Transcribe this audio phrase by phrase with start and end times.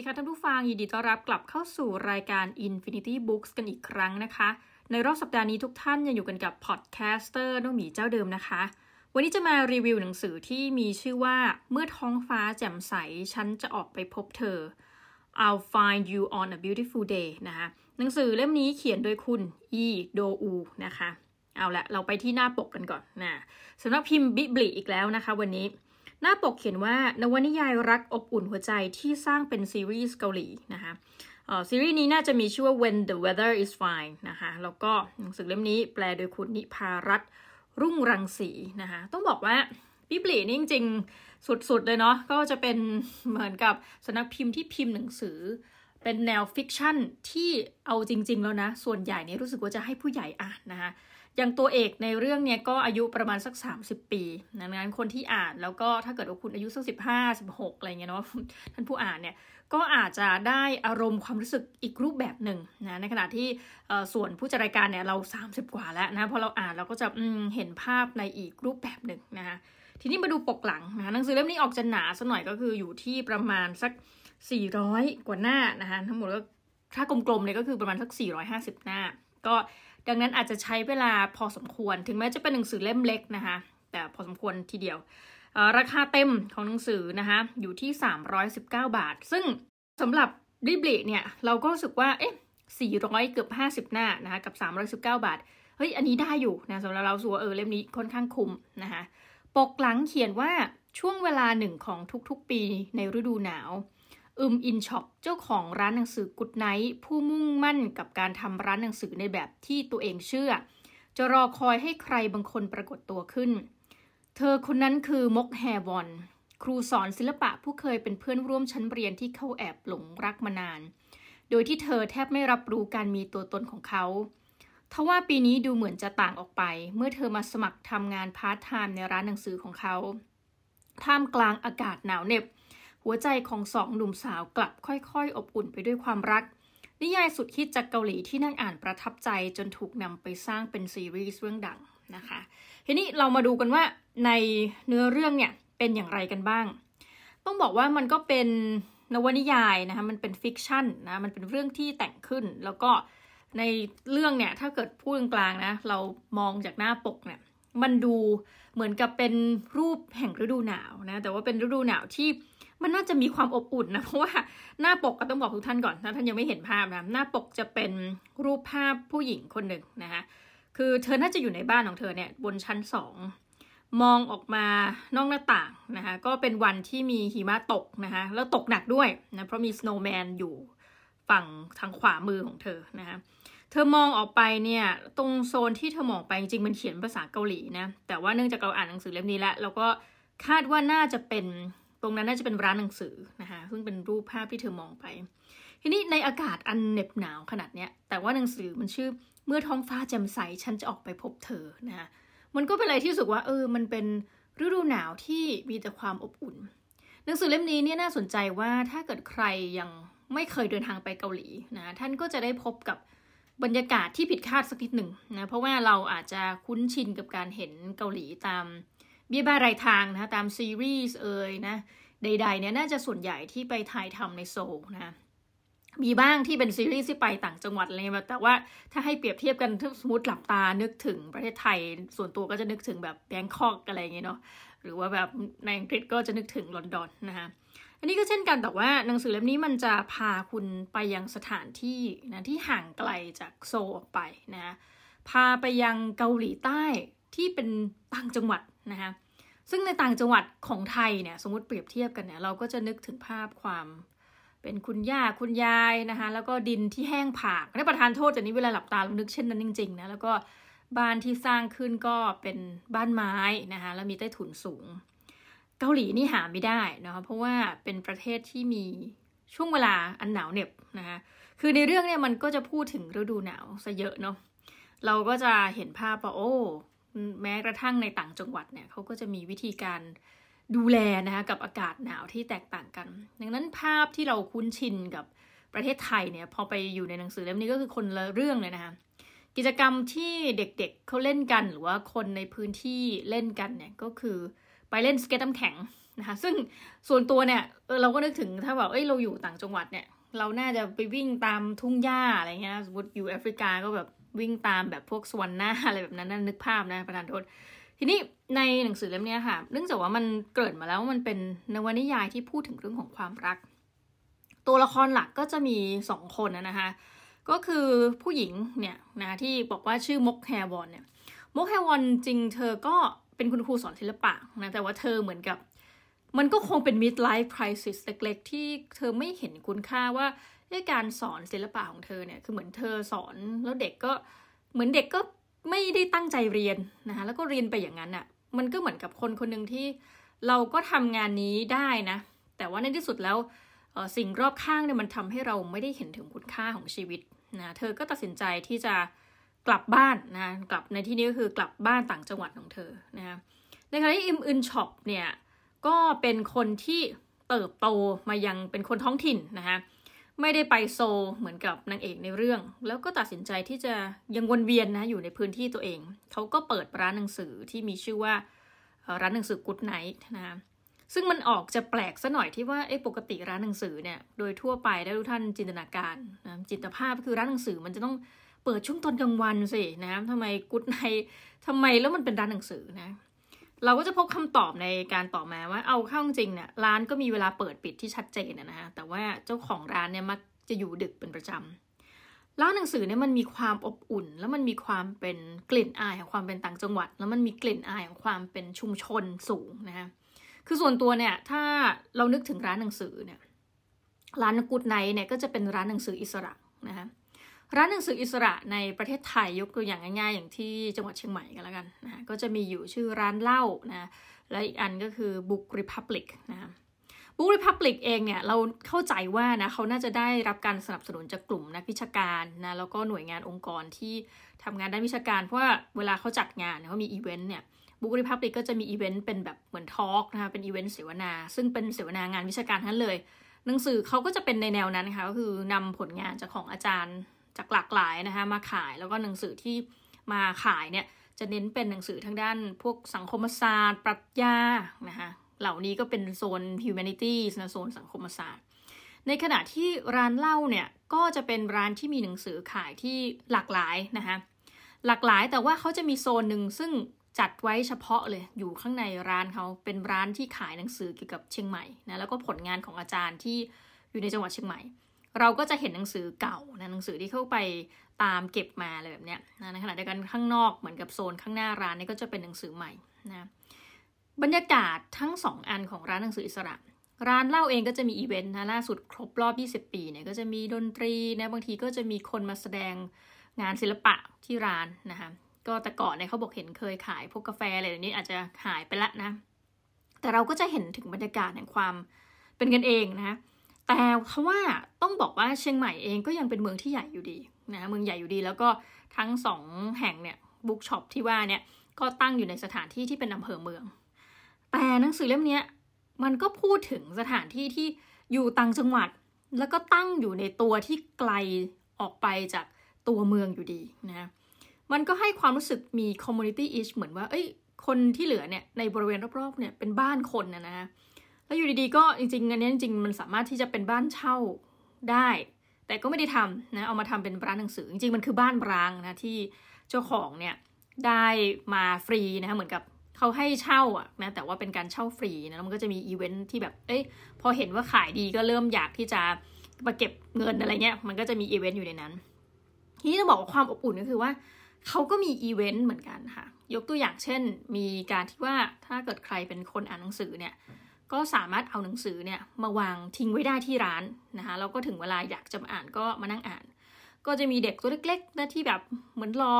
[0.00, 4.48] ดีค่ะท่านผู้ฟัง ยินดีต้อนรับกลับเข้าสู่รายการ Infinity Books กันอีกครั้งนะคะ
[4.90, 8.62] ในรอบสัปดาห์นี้ทุกท่านยังอยู่กันกับ podcaster น้องหมีเจ้าเดิมนะคะ
[9.14, 11.36] วันนี้จะมารีวิวหนังสือที่มีชื่อว่า
[11.70, 12.94] เมื่อท้องฟ้าแจ่มใส
[13.32, 14.58] ฉันจะออกไปพบเธอ
[15.44, 17.66] I'll find you on a beautiful day นะคะ
[17.98, 19.40] หนังสือเล่มนี้เขียนโดยคุณ
[19.74, 20.52] อีโดอู
[20.84, 21.08] นะคะ
[21.56, 23.32] เอาละเราไปที่หน้าปกกันก่อนนะ
[23.82, 25.66] สำนักพิมพ์ Bibli อีกแล้วนะคะ วันนี้
[26.22, 30.92] หน้าปกเขียนว่านวนิยายรักอบอุ่นหัวใจที่สร้างเป็นซีรีส์เกาหลีนะคะ
[31.68, 37.22] ซีรีส์นี้น่าจะมีชื่อว่า When the Weather is Fine นะคะแล้วก็หนังสือเล่มนี้แปลโดยคุณนิพารัต
[37.80, 38.50] รุ่งรังสี
[38.82, 39.56] นะคะต้องบอกว่า
[40.08, 42.76] Bibli นี่จริงๆ สุดๆ เลยเนาะก็จะเป็น
[43.28, 43.74] เหมือนกับ
[44.06, 45.38] สำนักพิมพ์ที่พิมพ์หนังสือ
[46.02, 46.96] เป็นแนว fiction
[47.30, 47.50] ที่
[47.86, 50.90] เอาจริง ๆ แล้วนะ ส่วนใหญ่เนี่ยรู้สึกว่าจะให้ผู้ใหญ่อ่านนะคะ
[51.36, 54.22] อย่างตัวเอกในเรื่องเนี้ยก็อายุประมาณสัก 30 ปี
[54.60, 58.24] ดังนั้นคนที่อ่านแล้วก็ถ้าเกิดว่าคุณอายุสักสิบห้าสิบหกอะไรเงี้ยเนาะ
[58.74, 59.36] ท่านผู้อ่านเนี่ย
[59.74, 63.48] ก็อาจจะได้อารมณ์ความรู้สึกอีกรูปแบบหนึ่งนะในขณะที่
[64.12, 67.06] ส่วนผู้จัดรายการเนี่ยเรา 30 กว่าแล้วนะพอเราอ่านเราก็จะ
[67.54, 69.56] เห็นภาพในอีกรูปแบบหนึ่งนะคะ
[70.00, 73.92] ทีนี้มาดูปกหลังนะหนังสือเล่มนี้ออกจะหนาสักหน่อยก็คืออยู่ที่ประมาณสัก
[74.58, 76.40] 400 กว่าหน้านะคะทั้งหมดก็
[76.96, 78.10] ถ้ากลมๆเนี่ยก็คือประมาณสัก
[78.48, 79.00] 450 หน้า
[79.46, 79.56] ก็
[80.08, 83.56] ดังนั้นอาจจะใช้เวลาพอสมควร ถึงแม้จะเป็นหนังสือเล่มเล็กนะคะ
[83.92, 84.98] แต่พอสมควรทีเดียว
[85.78, 87.90] ราคาเต็มของหนังสือนะคะ อยู่ที่
[88.44, 89.44] 319 บาท ซึ่ง
[90.00, 90.28] สำหรับ
[90.66, 92.34] ริบลิเนี่ยเราก็รู้สึกว่าเอ๊ะ
[92.82, 94.54] 400 เกือบ 50 หน้านะคะกับ
[94.96, 95.38] 319 บาท
[95.76, 98.50] เฮ้ย อันนี้ได้อยู่นะสำหรับเราสัวเออเล่มนี้ค่อนข้างคุ้ม
[98.82, 99.02] นะคะ
[99.56, 100.52] ปกหลังเขียนว่า
[100.98, 102.62] ช่วงเวลาหนึ่งของทุกๆปี
[102.96, 103.70] ในฤดูหนาว
[104.40, 110.50] อิมอึนซอบเจ้าของร้านหนังสือ Good Night ผู้มุ่งมั่นกับการทำร้านหนังสือในแบบที่ตัวเองเชื่อ
[111.16, 113.50] จะรอคอยให้ใครบางคนปรากฏตัวขึ้น
[114.36, 116.08] เธอคนนั้นคือมกแฮวอน
[116.62, 120.80] ครูสอนศิลปะผู้เคยเป็นเพื่อนร่วมชั้นเรียนที่เขาแอบหลงรักมานาน
[121.50, 124.04] โดยที่เธอแทบไม่รับรู้การมีตัวตนของเขา
[124.92, 126.62] ทว่าปีนี้ดูเหมือนจะต่างออกไป
[126.96, 129.96] เมื่อเธอมาสมัครทำงานพาร์ทไทม์ในร้านหนังสือของเขา
[131.04, 132.44] ท่ามกลางอากาศหนาวเหน็บ
[133.04, 136.44] หัวใจของสองหนุ่มสาวกลับค่อยๆ อบอุ่นไปด้วยความรัก
[137.02, 141.78] นิยายสุดฮิตจากเกาหลีที่นักอ่านประทับใจจนถูกนำไปสร้างเป็นซีรีส์เรื่องดัง
[142.16, 142.40] นะคะ
[142.86, 143.82] ทีนี้เรามาดูกันว่า
[144.26, 144.30] ใน
[144.88, 146.66] เนื้อเรื่องเนี่ยเป็นอย่างไรกันบ้าง
[147.44, 148.48] ต้องบอกว่ามันก็เป็น
[149.14, 152.90] นวนิยายนะคะมันเป็น fiction นะมันเป็นเรื่องที่แต่งขึ้น แล้วก็
[153.58, 153.62] ใน
[154.12, 155.98] เรื่องเนี่ยถ้าเกิดพูดกลางๆนะเรา
[156.38, 157.40] มองจากหน้าปกเนี่ย
[157.82, 158.16] มันดู
[158.74, 159.34] เหมือนกับเป็น
[159.78, 162.28] รูปแห่งฤดูหนาวนะแต่ว่าเป็นฤดูหนาวที่
[162.82, 164.30] มันน่าจะมีความอบอุ่นนะเพราะว่า
[164.80, 167.92] หน้าปกก็ต้องบอกทุกท่านก่อนถ้าท่านยังไม่เห็นภาพนะหน้าปกจะเป็น
[168.44, 170.22] รูปภาพผู้หญิงคนหนึ่งนะคะ
[170.76, 173.14] คือเธอน่าจะอยู่ในบ้านของเธอเนี่ยบนชั้นสอง
[174.02, 174.66] มองออกมา
[175.16, 180.54] นอกหน้าต่างนะคะก็เป็นวันที่มีหิมะตกนะคะแล้วตกหนักด้วยนะเพราะมีสโนว์แมนอยู่
[181.28, 181.44] ฝั่ง
[181.78, 183.16] ทางขวามือของเธอนะคะ
[183.70, 184.84] เธอมองออกไปเนี่ย
[185.18, 189.86] ตรงโซนที่เธอมองไปจริงๆมันเขียนภาษาเกาหลีนะแต่ว่าเนื่องจากเราอ่านหนังสือเล่มนี้แล้วเราก็
[190.46, 191.46] คาดว่าน่าจะเป็น
[192.02, 195.04] ตรงนั้นน่าจะเป็นร้านหนังสือนะคะซึ่งเป็นรูปภาพที่เธอมองไป
[195.82, 199.08] ทีนี้ในอากาศอันเหน็บหนาวขนาดเนี้ย แต่ว่าหนังสือมันชื่อ
[199.46, 202.06] เมื่อท้องฟ้าแจ่มใสฉันจะออกไปพบเธอนะคะ
[202.56, 204.06] มันก็เป็นอะไรที่รู้สึกว่าเออมันเป็น
[204.64, 206.56] ฤดูหนาวที่มีแต่ความอบอุ่น
[207.24, 209.44] หนังสือเล่มนี้เนี่ยน่าสนใจว่าถ้าเกิดใคร
[209.78, 209.90] ยัง
[210.34, 212.98] ไม่เคยเดินทางไปเกาหลีนะท่านก็จะได้พบกับ
[213.62, 218.64] บรรยากาศที่ผิดคาดสักนิดหนึ่งนะเพราะว่าเราอาจจะคุ้นชินกับการเห็นเกาหลีตาม
[219.30, 221.76] เบี้ยบ้ารายทางนะตามซีรีส์เอ่ยนะ
[222.24, 225.14] ใดๆเนี่ยน่าจะส่วนใหญ่ที่ไปถ่ายทำในโซลนะ
[226.04, 228.54] มีบ้างที่เป็นซีรีส์ที่ไปต่างจังหวัดอะไรแบบแต่ว่า
[228.92, 231.78] ถ้าให้เปรียบเทียบกันถ้าสมมติหลับตานึกถึงประเทศไทย
[232.16, 234.38] ส่วนตัวก็จะนึกถึงแบบแบงคอกอะไรอย่างเงี้ยเนาะ
[234.82, 235.28] หรือว่าแบบ
[235.64, 237.46] ในอังกฤษก็จะนึกถึงลอนดอนนะคะ
[237.98, 242.00] อันนี้ก็เช่นกันแต่ว่าหนังสือเล่มนี้มันจะพาคุณไปยังสถานที่
[242.32, 244.18] นะที่ห่างไกลจากโซออกไป
[244.54, 244.74] นะ
[245.28, 246.82] พาไปยังเกาหลีใต้
[247.34, 247.68] ที่เป็น
[248.14, 248.62] ต่างจังหวัด
[248.92, 249.10] นะคะ
[249.70, 253.86] ซึ่งในต่างจังหวัดของไทยเนี่ยสมมติเปรียบเทียบกันเนี่ยเราก็จะนึกถึงภาพความ
[254.62, 260.32] เป็นคุณย่าคุณยายนะคะแล้วก็ดินที่แห้งผากนี่ประทานโทษแต่นี้เวลาหลับตาเรานึกเช่นนั้นจริงๆนะแล้วก็
[260.98, 262.58] บ้านที่สร้างขึ้นก็เป็น
[262.94, 263.34] บ้านไม้
[263.74, 264.84] นะคะแล้วมีใต้ถุนสูง
[265.78, 268.84] เกาหลีนี่หาไม่ได้นะคะเพราะว่าเป็นประเทศที่มี
[269.54, 271.18] ช่วงเวลาอันหนาวเหน็บนะคะ
[271.60, 274.36] คือในเรื่องเนี่ยมันก็จะพูดถึงฤดูหนาวซะเยอะเนาะ
[275.06, 276.54] เราก็จะเห็นภาพว่าโอ้
[277.42, 280.00] แม้กระทั่งในต่างจังหวัดเนี่ยเขาก็จะมีวิธีการ
[280.76, 283.08] ดูแลนะคะกับอากาศหนาวที่แตกต่างกัน
[283.40, 285.24] ดังนั้นภาพที่เราคุ้นชินกับ
[285.74, 288.92] ประเทศไทยเนี่ยพอไปอยู่ในหนังสือเล่มนี้ก็คือคนละเรื่องเลยนะคะ
[289.56, 294.38] กิจกรรมที่เด็กๆเเขาเล่นกันหรือว่าคนในพื้นที่เล่นกันเนี่ยก็คือ
[294.90, 295.74] ไปเล่นสเก็ตน้ำแข็ง
[296.18, 296.54] นะคะซึ่ง
[297.08, 300.06] ส่วนตัวเนี่ยเออเราก็นึกถึงถ้าแบบเอ้ยเราอยู่ต่างจังหวัดเนี่ย
[300.38, 307.42] เราน่าจะไปวิ่งตามทุ่งหญ้าอะไรเงี้ยสมมติอยู่แอฟริกาก็แบบ วิ่งตามแบบพวกสวรรค์หน้าอะไรแบบนั้นนึกภาพนะประธานโทษ
[307.98, 308.18] ทีนี้
[308.56, 310.24] ในหนังสือเล่มนี้ค่ะ เนื่องจากว่ามัน
[310.56, 311.38] เกิดมาแล้วมันเป็น
[311.74, 313.58] นวนิยายที่พูดถึงเรื่องของความรัก
[314.66, 315.76] ตัวละครหลักก็จะมี
[316.10, 316.88] สองคนนะคะ
[317.50, 317.86] ก็คือ
[318.22, 321.04] ผู้หญิงเนี่ยนะที่บอกว่าชื่อมกแฮวอนเนี่ย
[321.56, 322.96] มกแฮวอนจริงเธอก็
[323.36, 324.32] เป็นคุณครูสอนศิลปะ
[324.62, 325.58] นะแต่ว่าเธอเหมือนกับ
[326.38, 328.66] มันก็คงเป็น midlife crisis เล็กๆ ที่
[328.96, 330.26] เธอไม่เห็นคุณค่าว่า
[330.72, 334.12] ด้วยการสอนศิลปะของเธอเนี่ยคือเหมือนเธอสอนแล้วเด็กก็
[334.72, 335.20] เหมือนเด็กก็
[335.70, 336.76] ไม่ได้ตั้งใจเรียน
[337.08, 338.24] นะคะแล้วก็เรียนไปอย่างนั้นอะ่ะ
[338.56, 339.86] มันก็เหมือนกับคนคนหนึ่งที่
[340.46, 342.18] เราก็ทำงานนี้ได้นะ
[342.58, 343.36] แต่ว่าในที่สุดแล้ว
[344.16, 347.20] สิ่งรอบข้างเนี่ยมันทำให้เราไม่ได้เห็นถึงคุณค่าของชีวิต
[347.58, 348.94] นะเธอก็ตัดสินใจที่จะ
[349.66, 353.36] กลับบ้านนะกลับในที่นี้ก็คือกลับบ้านต่างจังหวัดของเธอนะคะ
[353.90, 355.26] ในขณะที่อิมอึนซอบเนี่ย
[355.86, 357.00] ก็เป็นคนที่
[357.48, 357.86] เติบโต
[358.28, 359.78] มายังเป็นคนท้องถิ่นนะคะ
[360.40, 361.00] ไม่ได้ไปโซล
[361.36, 363.94] เหมือนกับนางเอกในเรื่อง แล้วก็ตัดสินใจที่จะ
[364.36, 366.00] ยังวนเวียนนะอยู่ในพื้นที่ตัวเอง
[366.32, 368.34] เขาก็เปิดร้านหนังสือที่มีชื่อว่า
[369.22, 370.56] ร้านหนังสือ Good Night นะ
[371.14, 376.16] ซึ่งมันออกจะแปลกซะหน่อยที่ว่าไอ้ปกติร้านหนังสือเนี่ยโดยทั่วไปได้ทุกท่านจินตนาการ
[376.46, 378.14] นะจินตภาพคือร้านหนังสือมันจะต้อง
[378.64, 381.24] เปิดช่วงตอนกลางวันสินะทำไม Good Night
[381.66, 383.10] ทำไมแล้วมันเป็นร้านหนังสือนะ
[383.84, 390.38] เราก็จะพบคำตอบในการต่อมาว่าเอาเข้าจริงเนี่ยร้านก็มีเวลาเปิดปิดที่ชัดเจนนะฮะแต่ว่าเจ้าของร้านเนี่ยมัก
[390.68, 395.38] จะอยู่ดึกเป็นประจำร้านหนังสือเนี่ยมันมีความอบอุ่น แล้วมันมีความเป็น
[395.70, 400.06] กลิ่นอายของความเป็นต่างจังหวัด แล้วมันมีกลิ่นอายของความเป็นชุมชนสูงนะคะ
[400.66, 401.62] คือส่วนตัวเนี่ยถ้า
[402.16, 403.40] เรานึกถึงร้านหนังสือเนี่ย
[404.42, 406.52] ร้านกูดไนเนี่ยก็จะเป็นร้านหนังสืออิสระ
[406.88, 407.06] นะคะ
[407.76, 414.08] ร้านหนังสืออิสระในประเทศไทยยกตัวอย่างง่ายๆ อย่างที่จังหวัดเชียงใหม่กันแล้วกันนะก็จะมีอยู่ชื่อร้านเหล้านะ
[414.50, 416.70] และอีกอันก็คือ Book Republic นะ
[417.36, 418.56] Book Republic เองเนี่ยเรา
[418.88, 424.14] เข้าใจว่านะเขาน่าจะได้รับการสนับสนุนจากกลุ่มนักวิชาการนะแล้วก็หน่วยงานองค์กรที่
[424.64, 427.62] ทำงานด้านวิชาการ เพราะว่าเวลาเขาจัดงานเขามีอีเวนต์เนี่ย
[428.00, 433.16] Book Republic ก็จะมีอีเวนต์เป็นแบบเหมือนทอล์กนะคะเป็นอีเวนต์เสวนา ซึ่งเป็นเสวนางานวิชาการทั้งเลย
[433.66, 437.16] หนังสือเขาก็จะเป็นในแนวนั้นนะคะก็คือนำผลงานจากของอาจารย์
[437.58, 439.76] จากหลากหลายนะคะมาขายแล้วก็หนังสือที่
[440.32, 441.06] มาขายเนี่ย
[441.38, 444.56] จะเน้นเป็นหนังสือทางด้านพวกสังคมศาสตร์ ปรัชญา
[445.08, 445.28] นะคะ
[445.60, 448.64] เหล่านี้ก็เป็นโซน humanities นะโซนสังคมศาสตร์
[449.26, 453.16] ในขณะที่ร้านเหล้าเนี่ยก็จะเป็นร้านที่มีหนังสือขายที่
[453.52, 454.36] หลากหลายนะคะ
[455.06, 456.92] หลากหลายแต่ว่าเขาจะมีโซนหนึ่งซึ่ง
[457.38, 463.58] จัดไว้เฉพาะเลยอยู่ข้างในร้านเขาเป็นร้านที่ขายหนังสือเกี่ยวกับเชียงใหม่นะแล้วก็ผลงานของอาจารย์ที่
[464.10, 464.80] อยู่ในจังหวัดเชียงใหม่
[465.38, 467.56] เราก็จะเห็นหนังสือเก่านะหนังสือที่เข้าไป
[468.22, 472.90] ตามเก็บมาอะไรแบบเนี้ยนะในขณะเดียวกันข้างนอกเหมือนกับโซนข้างหน้าร้านนี่ก็จะเป็นหนังสือใหม่
[473.30, 473.46] นะ
[474.42, 476.74] บรรยากาศทั้งสองอันของร้านหนังสืออิสระ
[477.28, 482.94] ร้านเล่าเองก็จะมีอีเวนต์นะล่าสุดครบรอบ 20 ปีเนี่ยก็จะมีดนตรีนะบางทีก็จะมีคนมาแสดง
[483.60, 485.28] งานศิลปะที่ร้านนะคะ
[485.66, 488.36] ก็แต่ก่อนเนี่ยเขาบอกเห็นเคยขายพวกกาแฟอะไรแบบนี้อาจจะ
[488.66, 489.30] หายไปละนะ
[490.20, 491.94] แต่เราก็จะเห็นถึงบรรยากาศแห่งความ
[492.56, 493.36] เป็นกันเองนะคะ
[493.92, 494.58] แต่เพราะว่า
[495.02, 497.38] ต้องบอกว่าเชียงใหม่เองก็ยังเป็นเมืองที่ใหญ่อยู่ดี
[497.74, 498.68] นะเมืองใหญ่อยู่ดีแล้วก็
[499.16, 499.62] ทั้งสอง
[500.00, 501.62] แห่งเนี่ย bookshop ที่ว่าเนี่ย
[502.00, 503.82] ก็ตั้งอยู่ในสถานที่ที่เป็นอำเภอเมือง
[504.72, 505.58] แต่หนังสือเล่มนี้
[506.22, 507.86] มันก็พูดถึงสถานที่ที่
[508.32, 509.08] อยู่ต่างจังหวัด
[509.58, 511.32] แล้วก็ตั้งอยู่ในตัวที่ไกล
[512.00, 512.66] ออกไปจาก
[513.08, 514.28] ตัวเมืองอยู่ดีนะ
[514.92, 517.46] มันก็ให้ความรู้สึกมี community ish เหมือนว่า เอ้ย
[517.86, 520.88] คนที่เหลือเนี่ยในบริเวณรอบๆเนี่ยเป็นบ้านคนนะนะ
[521.50, 524.36] แล้วอยู่ดีๆก็จริงๆอันนี้จริงๆมันสามารถที่จะเป็นบ้านเช่า
[525.10, 525.28] ได้
[525.86, 529.36] แต่ก็ไม่ได้ทำนะเอามาทำเป็นร้านหนังสือ จริงๆมันคือบ้านร้างนะที่
[529.90, 530.54] เจ้าของเนี่ย
[531.06, 531.26] ได้
[531.74, 532.82] มาฟรีนะเหมือนกับ
[533.18, 537.02] เขาให้เช่าอะนะแต่ว่าเป็นการเช่าฟรีนะแล้วมันก็จะมีอีเวนท์ที่แบบเอ้ย
[537.40, 539.20] พอเห็นว่าขายดีก็เริ่มอยากที่จะ
[539.86, 542.12] มาเก็บเงินอะไรเงี้ยมันก็จะมีอีเวนต์อยู่ในนั้น
[543.00, 544.30] ทีนี้ต้องบอกว่าความอบอุ่นก็คือว่า
[544.88, 547.42] เขาก็มีอีเวนต์เหมือนกันค่ะ ยกตัวอย่างเช่น
[547.76, 548.54] มีการที่ว่า
[548.86, 550.54] ถ้าเกิดใครเป็นคนอ่านหนังสือเนี่ย
[551.12, 554.02] ก็สามารถเอาหนังสือเนี่ยมาวางทิ้งไว้ได้ที่ร้าน
[554.38, 556.64] นะคะแล้วก็ถึงเวลาอยากจะมาอ่านก็มานั่งอ่าน
[557.26, 558.80] ก็จะมีเด็กตัวเล็กๆนะที่แบบ
[559.14, 559.56] เหมือนรอ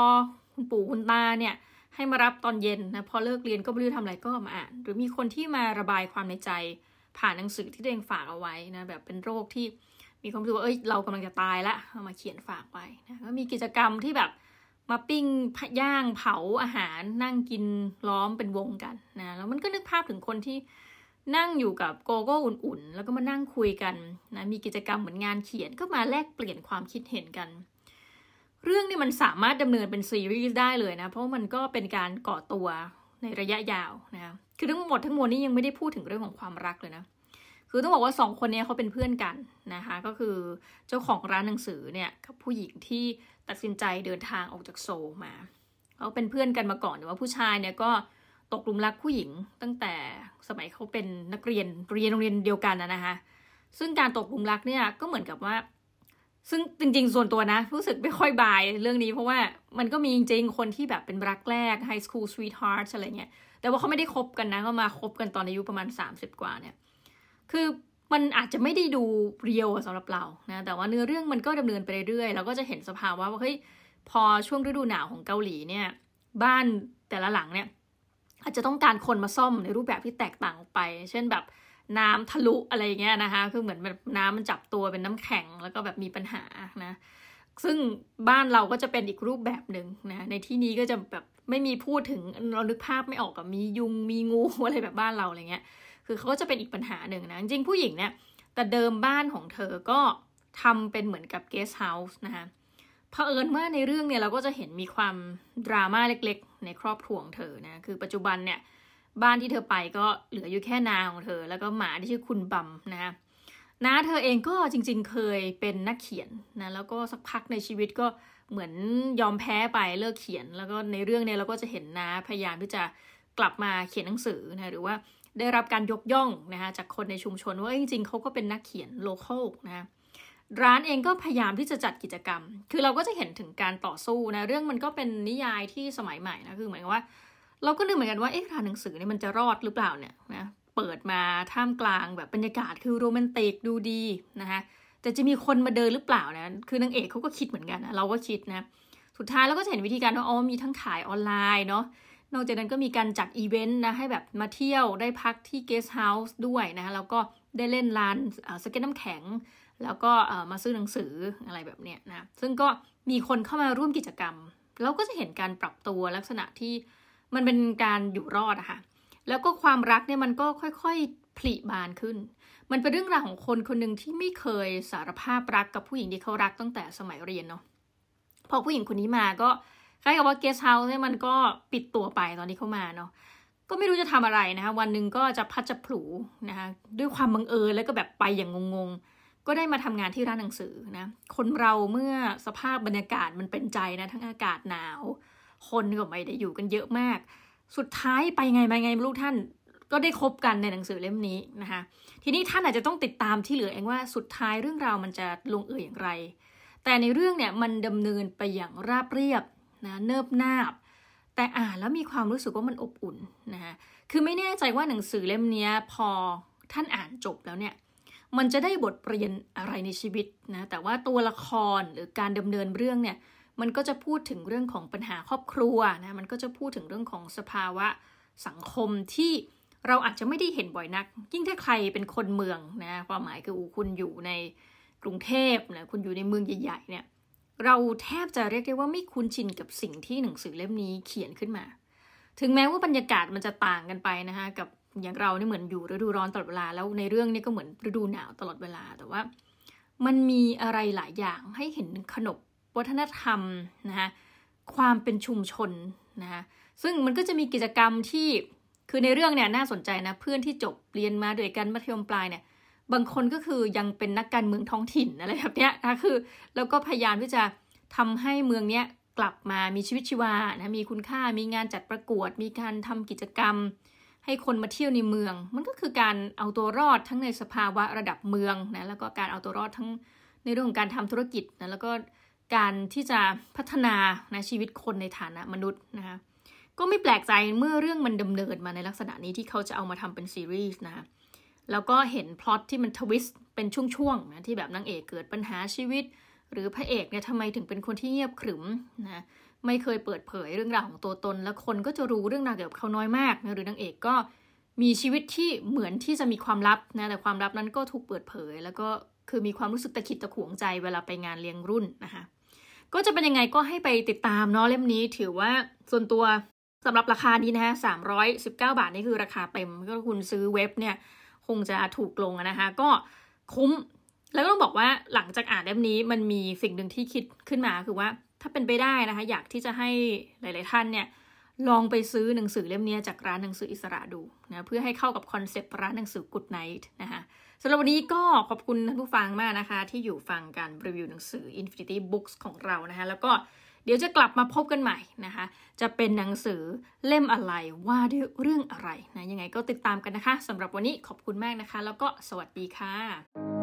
[0.55, 1.55] คุณปู่คุณตาเนี่ย
[1.95, 6.51] ให้มารับตอนเย็นนะพอเลิกเรียนก็ไม่รู้ทำอะไรก็มาอ่าน หรือมีคนที่มาระบายความในใจ
[7.19, 9.67] ผ่านหนังสือที่ตัวเองฝากเอาไว้นะแบบเป็นโรคที่
[10.23, 14.31] มีความรู้สึกว่าเอ้ยเรากำลังจะตายละเอามาเขียนฝากไว้นะก็มีกิจกรรมที่แบบ
[14.91, 15.25] มาปิ้ง
[15.81, 17.65] ย่างเผาอาหารนั่งกิน
[18.09, 20.57] ล้อมเป็นวงกันนะแล้วมันก็นึกภาพถึงคนที่
[21.37, 23.95] นั่งอยู่กับโกโก้อุ่นๆ แล้วก็มานั่งคุยกัน
[24.37, 27.49] นะมีกิจกรรมเหมือนงานเขียนก็มาแลกเปลี่ยนความคิดเห็นกัน
[28.65, 32.67] เรื่องนี้มันสามารถดำเนินเป็นซีรีส์ได้เลยนะ เพราะมันก็เป็นการก่อตัว
[33.23, 37.05] ในระยะยาวนะคือทั้งหมดทั้งมวลนี้ยังไม่ได้พูดถึงเรื่องของความรักเลยนะ
[37.71, 39.37] คือต้องบอกว่าสองคนนี้เขาเป็นเพื่อนกัน
[39.75, 40.37] นะคะก็คือ
[40.89, 43.05] เจ้าของร้านหนังสือเนี่ยกับผู้หญิงที่
[43.49, 44.89] ตัดสินใจเดินทางออกจากโซ
[45.25, 45.35] มา
[45.97, 47.91] เขาเป็นเพื่อนกันมาก่อนแต่ว่าผู้ชายเนี่ยก็
[48.53, 49.31] ตกหลุมรักผู้หญิง
[49.63, 49.95] ตั้งแต่
[50.49, 53.15] สมัยเขาเป็นนักเรียนเรียนโรงเรียนเดียวกันนะนะคะ
[53.79, 55.55] ซึ่งการตกหลุมรักเนี่ยก็เหมือนกับว่า
[56.51, 59.39] ซึ่งจริง ๆ ส่วนตัวนะ รู้สึกไม่ค่อยบายเรื่องนี้เพราะว่า
[59.79, 63.31] มันก็มีจริงๆคนที่แบบเป็นรักแรก high school sweetheart อะไรเงี้ย
[63.61, 66.75] แต่ว่าเขาไม่ได้คบกันนะเขามาคบกันตอนอายุประมาณ 30 กว่าเนี่ย
[67.51, 67.67] คือ
[68.13, 69.05] มันอาจจะไม่ได้ดู
[69.45, 73.57] เรียวสำหรับเรานะแต่ว่าเนื้อเรื่องมันก็ดำเนินไปเรื่อยๆเราก็จะเห็นสภาวะว่าเฮ้ย
[74.11, 75.87] พอช่วงฤดูหนาวของเกาหลีเนี่ย
[76.43, 76.65] บ้าน
[77.11, 77.67] แต่ละหลังเนี่ย
[78.43, 80.81] อาจจะต้องการคนมาซ่อมในรูปแบบที่แตกต่างออกไป
[81.11, 81.45] เช่นแบบ
[81.99, 86.43] น้ำทะลุอะไรเงี้ยนะคะ คือเหมือนแบบน้ำมันจับตัวเป็นน้ำแข็งแล้วก็แบบมีปัญหา
[86.85, 86.93] นะ
[87.65, 87.77] ซึ่ง
[88.29, 92.21] บ้านเราก็จะเป็นอีกรูปแบบหนึ่งนะ ในที่นี้ก็จะแบบไม่มีพูดถึง
[92.55, 95.63] เรานึกภาพไม่ออกกับมียุงมีงูอะไรแบบบ้านเราอะไรเงี้ย
[96.07, 98.13] คือเขาก็จะเป็นอีกปัญหาหนึ่งนะ จริงผู้หญิงเนี่ย
[98.55, 100.01] แต่เดิมบ้านของเธอก็
[100.63, 102.45] ทำเป็นเหมือนกับเกสต์เฮาส์นะคะ
[103.13, 105.15] เผอิญว่าในเรื่องเนี่ยเราก็จะเห็นมีความ
[105.67, 108.59] ดราม่าเล็กๆ ในครอบครัวของเธอนะคือปัจจุบันเนี่ย
[109.23, 113.13] บ้านที่เธอไปก็เหลืออยู่แค่น้าของเธอ แล้วก็หมาที่ชื่อคุณบัมนะ
[113.85, 116.29] น้าเธอเองก็จริง ๆ เคยเป็นนักเขียน
[116.61, 118.07] นะแล้วก็สักพักในชีวิตก็
[118.51, 118.73] เหมือน
[119.21, 122.83] ยอมแพ้ไปเลิกเขียน แล้วก็ในเรื่องเนี้เราก็จะเห็นน้าพยายามที่จะ
[123.39, 124.95] กลับมาเขียนหนังสือนะหรือว่า
[125.39, 129.87] ได้รับการยกย่องนะคะจากคนในชุมชนว่าจริงๆเขาก็เป็นนักเขียน local นะ
[130.63, 132.43] ร้านเองก็พยายามที่จะจัดกิจกรรม
[132.73, 137.03] คือเราก็จะเห็นถึงการต่อสู้นะ เรื่องมันก็เป็นนิยายที่สมัยใหม่นะ คือเหมือนว่า
[137.65, 140.45] เราก็นึกเหมือนกันว่า เอ๊ะร้านหนังสือนี่มันจะรอดหรือเปล่าเนี่ยนะ
[140.77, 141.21] เปิดมา
[141.53, 144.03] ท่ามกลางแบบบรรยากาศคือโรแมนติกดูดี
[144.41, 144.61] นะคะ
[145.03, 148.65] แต่จะมีคนมาเดินหรือเปล่านะ คือนางเอกเขาก็คิดเหมือนกันนะ เราก็คิดนะ
[149.19, 151.85] สุดท้ายเราก็จะเห็นวิธีการว่า อ๋อ มีทั้งขายออนไลน์เนาะ
[152.35, 157.19] นอกจากนั้นก็มีการจัดอีเวนต์นะ ให้แบบมาเที่ยวได้พักที่เกสต์เฮาส์ด้วยนะ แล้วก็
[157.57, 158.17] ได้เล่นลาน
[158.63, 159.23] สเก็ตน้ำแข็ง
[159.83, 160.13] แล้วก็
[160.51, 161.13] มาซื้อหนังสือ
[161.47, 162.69] อะไรแบบเนี้ยนะซึ่งก็
[163.11, 164.35] มีคนเข้ามาร่วมกิจกรรม
[164.83, 166.75] แล้วก็จะเห็นการปรับตัวลักษณะที่
[167.35, 168.79] มันเป็นการอยู่รอดอะค่ะ
[169.29, 172.17] แล้วก็ความรักเนี่ยมันก็ค่อยๆผลิบานขึ้น
[172.71, 177.63] มันเป็นเรื่องราวของคนคนหนึ่งที่ไม่เคยสารภาพรักกับผู้หญิงที่เขารักตั้งแต่สมัยเรียนเนาะ
[178.51, 179.49] พอผู้หญิงคนนี้มาก็
[180.03, 181.35] คล้ายกับว่าเกสต์เฮาส์เนี่ยมันก็
[181.73, 183.11] ปิดตัวไปตอนที่เขามาเนาะ
[183.71, 186.01] ก็ไม่รู้จะทำอะไรนะคะวันหนึ่งก็จะพัดจะผู
[186.49, 186.67] นะคะ
[186.99, 192.13] ด้วยความบังเอิญแล้วก็แบบไปอย่างงงๆ ก็ได้มาทำงานที่ร้านหนังสือนะคนเราเมื่อ
[192.47, 195.01] สภาพบรรยากาศมันเป็นใจนะทั้งอากาศหนาว
[195.69, 197.19] คนก็ไม่ได้อยู่กันเยอะมาก
[197.77, 199.37] สุดท้ายไปไงมาไงลูกท่าน
[199.93, 201.81] ก็ได้คบกันในหนังสือเล่มนี้นะคะ
[202.25, 206.09] ทีนี้ท่านอาจจะต้องติดตามที่เหลือเองว่าสุดท้ายเรื่องราวมันจะลงเอยอย่างไร
[206.85, 209.45] แต่ในเรื่องเนี่ยมันดำเนินไปอย่างราบเรียบ
[209.87, 210.73] นะเนิบนาบ
[211.41, 213.17] แต่อ่านแล้วมีความรู้สึกว่ามันอบอุ่น
[213.55, 213.75] นะคะ
[214.11, 216.09] คือไม่แน่ใจว่าหนังสือเล่มนี้พอ
[216.73, 217.75] ท่านอ่านจบแล้วเนี่ย
[218.37, 221.49] มันจะได้บทเรียนอะไรในชีวิตนะ แต่ว่าตัวละค
[221.81, 223.17] รหรือการดำเนินเรื่องเนี่ย
[223.61, 227.87] มันก็จะพูดถึงเรื่องของปัญหาครอบครัวนะ มันก็จะพูดถึงเรื่องของสภาวะ
[228.47, 229.33] สังคมที่
[229.87, 234.31] เราอาจจะไม่ได้เห็นบ่อยนัก ยิ่งถ้าใครเป็นคนเมืองนะ ความหมายคือคุณอยู่ใน
[235.03, 237.05] กรุงเทพนะ คุณอยู่ในเมืองใหญ่ๆเนี่ย
[237.65, 241.65] เราแทบจะเรียกได้ว่าไม่คุ้นชินกับสิ่งที่หนังสือเล่มนี้เขียนขึ้นมา
[242.41, 244.69] ถึงแม้ว่าบรรยากาศมันจะต่างกันไปนะคะกับ
[245.03, 249.21] อย่างเราเนี่ยเหมือนอยู่ฤดูร้อนตลอดเวลาแล้วในเรื่องนี้ก็เหมือนฤดูหนาวตลอดเวลาแต่ว่า
[250.07, 252.37] มันมีอะไรหลายอย่างให้เห็นขนบ
[252.77, 253.41] วัฒนธรรม
[253.89, 254.09] นะคะ
[254.75, 255.71] ความเป็นชุมชน
[256.23, 256.43] นะคะ
[256.83, 258.29] ซึ่งมันก็จะมีกิจกรรมที่
[258.91, 262.43] คือในเรื่องเนี่ยน่าสนใจนะเพื่อนที่จบเรียนมาด้วยกันมัธยมปลายเนี่ย
[262.93, 266.17] บางคนก็คือยังเป็นนักการเมืองท้องถิ่นอะไรแบบเนี้ยนะคือ
[266.57, 267.43] แล้วก็พยายามที่จะ
[267.97, 268.85] ทำให้เมืองเนี้ย
[269.19, 273.57] กลับมามีชีวิตชีวานะมีคุณค่ามีงานจัดประกวด มีการทำกิจกรรม
[274.25, 279.89] ให้คนมาเที่ยวในเมือง มันก็คือการเอาตัวรอดทั้งในสภาวะระดับเมืองนะแล้วก็การเอาตัวรอดทั้ง
[280.45, 281.91] ในเรื่องของการทำธุรกิจนะแล้วก็
[282.57, 283.21] การที่จะ
[283.57, 283.95] พัฒนา
[284.35, 286.17] นะชีวิตคนในฐานะมนุษย์นะคะ
[286.79, 291.05] ก็ไม่แปลกใจเมื่อเรื่องมันดำเนินมาในลักษณะนี้ที่เขาจะเอามาทำเป็นซีรีส์นะคะ
[291.71, 296.05] แล้วก็เห็นพล็อตที่มันทวิสต์เป็นช่วงๆนะที่แบบนางเอกเกิดปัญหาชีวิต
[296.53, 298.63] หรือพระเอกเนี่ยทำไมถึงเป็นคนที่เงียบขรึม
[299.07, 299.23] นะ
[299.67, 304.15] ไม่เคยเปิดเผยเรื่องราวของตัวตน แล้วคนก็จะรู้เรื่องราวเกี่ยวกับเขาน้อยมากนะหรือนางเอกก็
[304.83, 308.89] มีชีวิตที่เหมือนที่จะมีความลับนะแต่ความลับนั้นก็ถูกเปิดเผย แล้วก็
[309.31, 312.23] คือมีความรู้สึกตะขิดตะขวงใจเวลาไปงานเลี้ยงรุ่นนะคะ
[312.95, 315.51] ก็จะเป็นยังไงก็ให้ไปติดตามเนาะเล่มนี้ถือว่า
[315.91, 316.25] ส่วนตัว
[316.87, 320.95] สำหรับราคานี้นะฮะสามร้อยสิบเก้าบาทนี่คือราคาเต็มก็คุณซื้อเว็บเนี่ย
[321.57, 322.89] ก็จะถูกลงนะคะ ก็
[323.55, 323.71] คุ้ม
[324.35, 328.09] แล้วก็ต้องบอกว่าหลังจากอ่านเล่มนี้มันมีสิ่งหนึ่งที่คิดขึ้นมาคือว่า
[328.43, 329.91] ถ้าเป็นไปได้นะคะ อยากที่จะให้
[330.43, 331.07] หลาย ๆ ท่านเนี่ย
[331.69, 337.21] ลองไปซื้อหนังสือเล่มนี้จากร้านหนังสืออิสระดูนะเพื่อให้เข้ากับ concept ร้านหนังสือ Good Night นะคะ
[337.63, 343.31] สำหรับวันนี้ก็ขอบคุณท่านผู้ฟังมากนะคะ ที่อยู่ฟังการรีวิวหนังสือ Infinity Books ของเรานะคะแล้วก็
[343.85, 345.45] เดี๋ยวจะกลับมาพบกันใหม่นะคะ
[345.81, 346.63] จะเป็นหนังสือ
[347.07, 347.53] เล่มอะไร
[347.87, 353.60] ว่าด้วยเรื่องอะไรนะยังไงก็ติดตามกันนะคะสำหรับวันนี้ขอบคุณมากนะคะ แล้วก็สวัสดีค่ะ